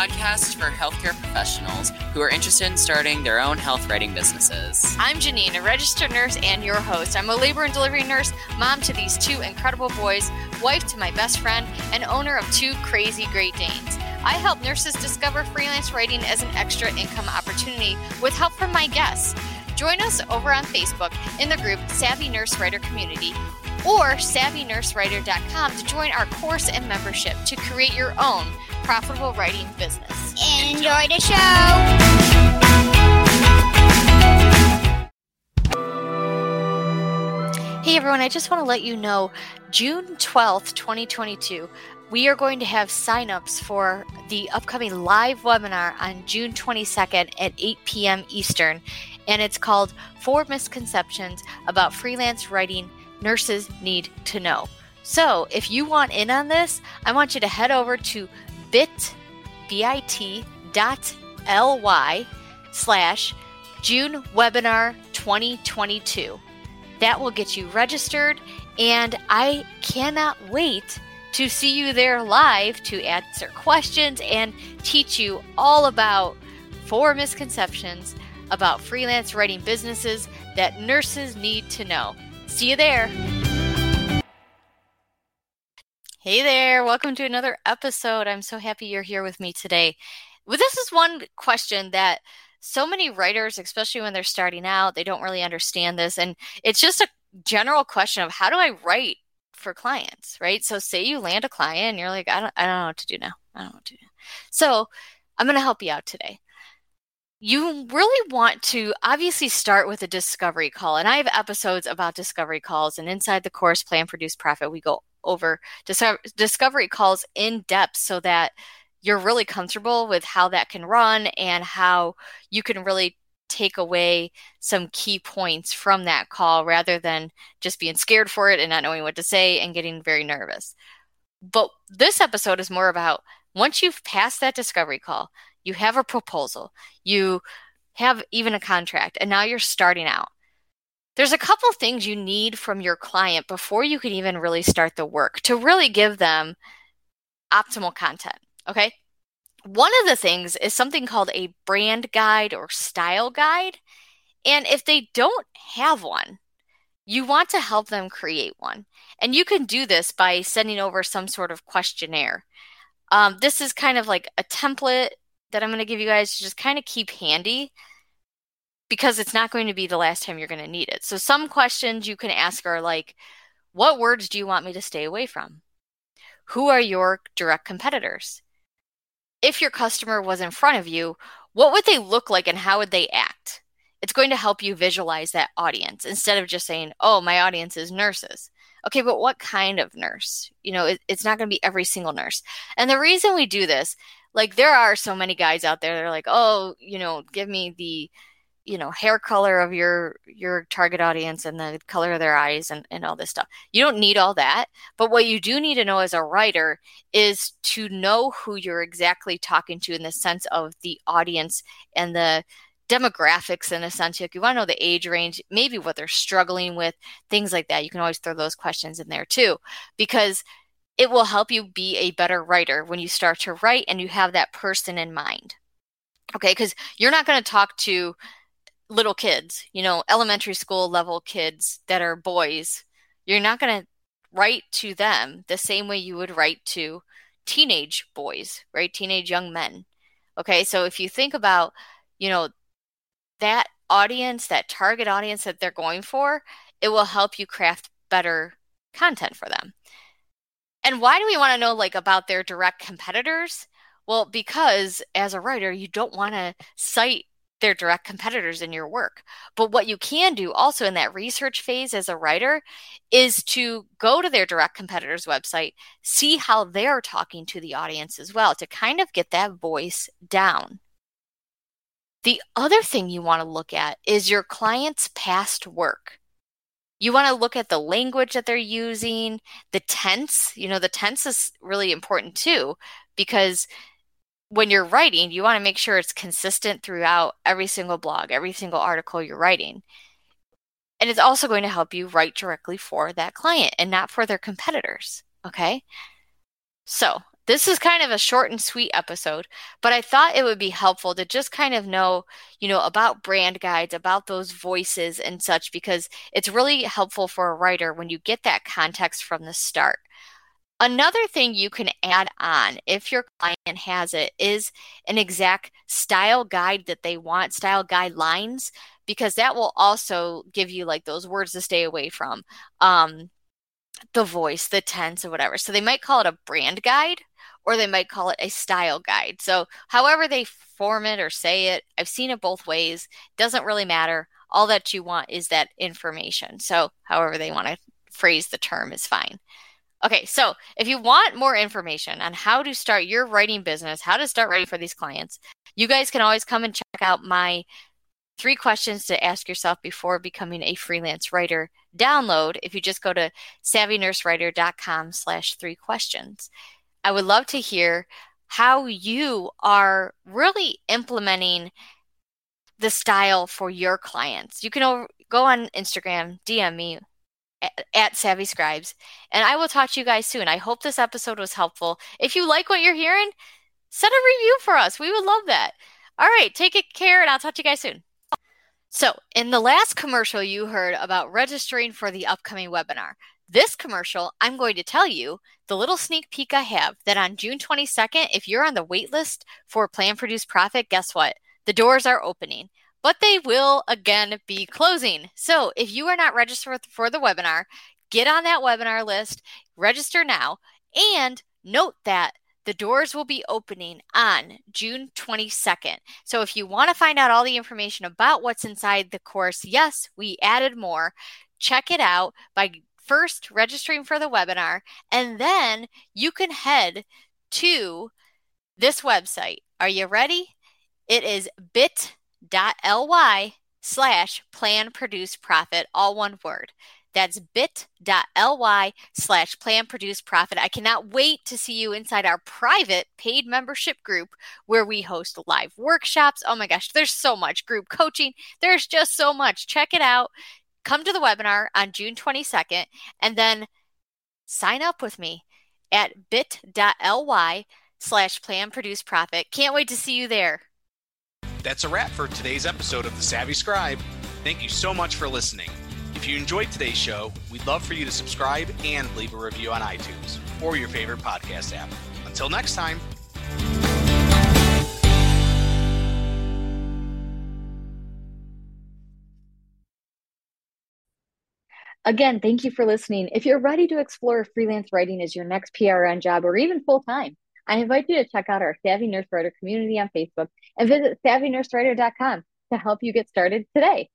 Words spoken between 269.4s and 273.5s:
voice down. The other thing you want to